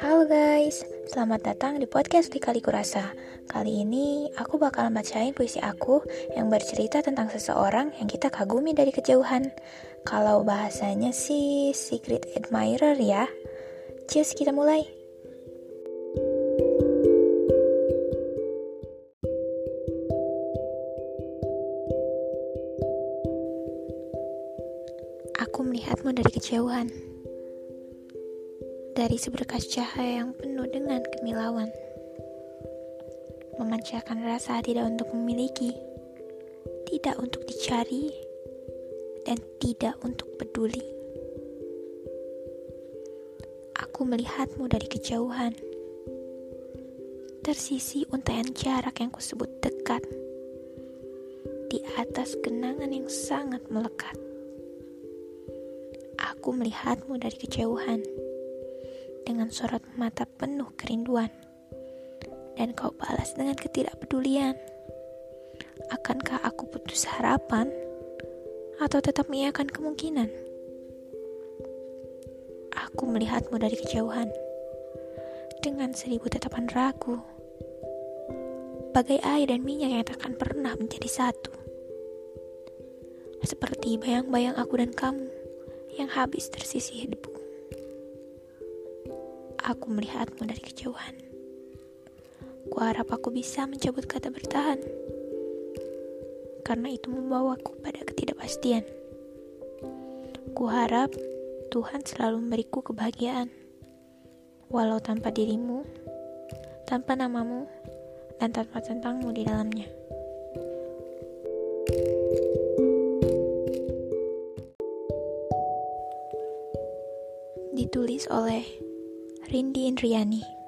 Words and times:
Halo 0.00 0.24
guys, 0.24 0.80
selamat 1.12 1.44
datang 1.44 1.76
di 1.76 1.84
podcast 1.84 2.32
Di 2.32 2.40
Kali 2.40 2.64
Kurasa. 2.64 3.12
Kali 3.44 3.84
ini 3.84 4.32
aku 4.32 4.56
bakal 4.56 4.88
bacain 4.88 5.36
puisi 5.36 5.60
aku 5.60 6.00
yang 6.32 6.48
bercerita 6.48 7.04
tentang 7.04 7.28
seseorang 7.28 7.92
yang 8.00 8.08
kita 8.08 8.32
kagumi 8.32 8.72
dari 8.72 8.96
kejauhan. 8.96 9.52
Kalau 10.08 10.40
bahasanya 10.40 11.12
sih 11.12 11.76
secret 11.76 12.32
admirer 12.32 12.96
ya. 12.96 13.28
Cheers, 14.08 14.32
kita 14.32 14.56
mulai. 14.56 14.88
Aku 25.44 25.60
melihatmu 25.60 26.16
dari 26.16 26.32
kejauhan 26.32 27.09
dari 28.90 29.14
seberkas 29.14 29.70
cahaya 29.70 30.26
yang 30.26 30.34
penuh 30.34 30.66
dengan 30.66 30.98
kemilauan, 31.14 31.70
memancarkan 33.62 34.18
rasa 34.26 34.58
tidak 34.66 34.90
untuk 34.90 35.14
memiliki, 35.14 35.70
tidak 36.90 37.14
untuk 37.22 37.46
dicari, 37.46 38.10
dan 39.22 39.38
tidak 39.62 39.94
untuk 40.02 40.26
peduli. 40.34 40.82
Aku 43.78 44.02
melihatmu 44.02 44.66
dari 44.66 44.90
kejauhan, 44.90 45.54
tersisi 47.46 48.02
untaian 48.10 48.50
jarak 48.58 48.98
yang 48.98 49.14
kusebut 49.14 49.48
dekat, 49.62 50.02
di 51.70 51.78
atas 51.94 52.34
kenangan 52.42 52.90
yang 52.90 53.06
sangat 53.06 53.62
melekat. 53.70 54.18
Aku 56.20 56.50
melihatmu 56.50 57.16
dari 57.20 57.36
kejauhan 57.38 58.29
dengan 59.24 59.52
sorot 59.52 59.84
mata 59.96 60.24
penuh 60.26 60.68
kerinduan. 60.76 61.30
Dan 62.56 62.76
kau 62.76 62.92
balas 62.92 63.32
dengan 63.36 63.56
ketidakpedulian. 63.56 64.56
Akankah 65.88 66.44
aku 66.44 66.68
putus 66.68 67.08
harapan? 67.08 67.72
Atau 68.80 69.00
tetap 69.00 69.28
mengiyakan 69.28 69.68
kemungkinan? 69.68 70.28
Aku 72.88 73.08
melihatmu 73.08 73.56
dari 73.56 73.76
kejauhan. 73.76 74.28
Dengan 75.60 75.92
seribu 75.92 76.28
tatapan 76.32 76.68
ragu. 76.72 77.20
Bagai 78.90 79.22
air 79.22 79.48
dan 79.48 79.62
minyak 79.62 79.90
yang 79.92 80.04
takkan 80.04 80.34
pernah 80.34 80.74
menjadi 80.74 81.06
satu. 81.06 81.52
Seperti 83.40 83.96
bayang-bayang 83.96 84.58
aku 84.58 84.76
dan 84.76 84.92
kamu 84.92 85.28
yang 85.96 86.12
habis 86.12 86.52
tersisih 86.52 87.08
debu 87.08 87.29
aku 89.64 89.92
melihatmu 89.92 90.48
dari 90.48 90.62
kejauhan. 90.62 91.16
Kuharap 92.70 93.10
aku 93.12 93.34
bisa 93.34 93.66
mencabut 93.66 94.06
kata 94.06 94.30
bertahan, 94.30 94.78
karena 96.62 96.88
itu 96.92 97.10
membawaku 97.10 97.76
pada 97.82 98.00
ketidakpastian. 98.04 98.86
Kuharap 100.54 101.10
Tuhan 101.70 102.02
selalu 102.06 102.46
memberiku 102.46 102.82
kebahagiaan, 102.82 103.50
walau 104.70 105.02
tanpa 105.02 105.34
dirimu, 105.34 105.82
tanpa 106.86 107.18
namamu, 107.18 107.66
dan 108.38 108.54
tanpa 108.54 108.80
tentangmu 108.80 109.34
di 109.34 109.42
dalamnya. 109.44 109.88
Ditulis 117.74 118.28
oleh 118.30 118.89
Rindi 119.50 119.88
Indriani 119.90 120.59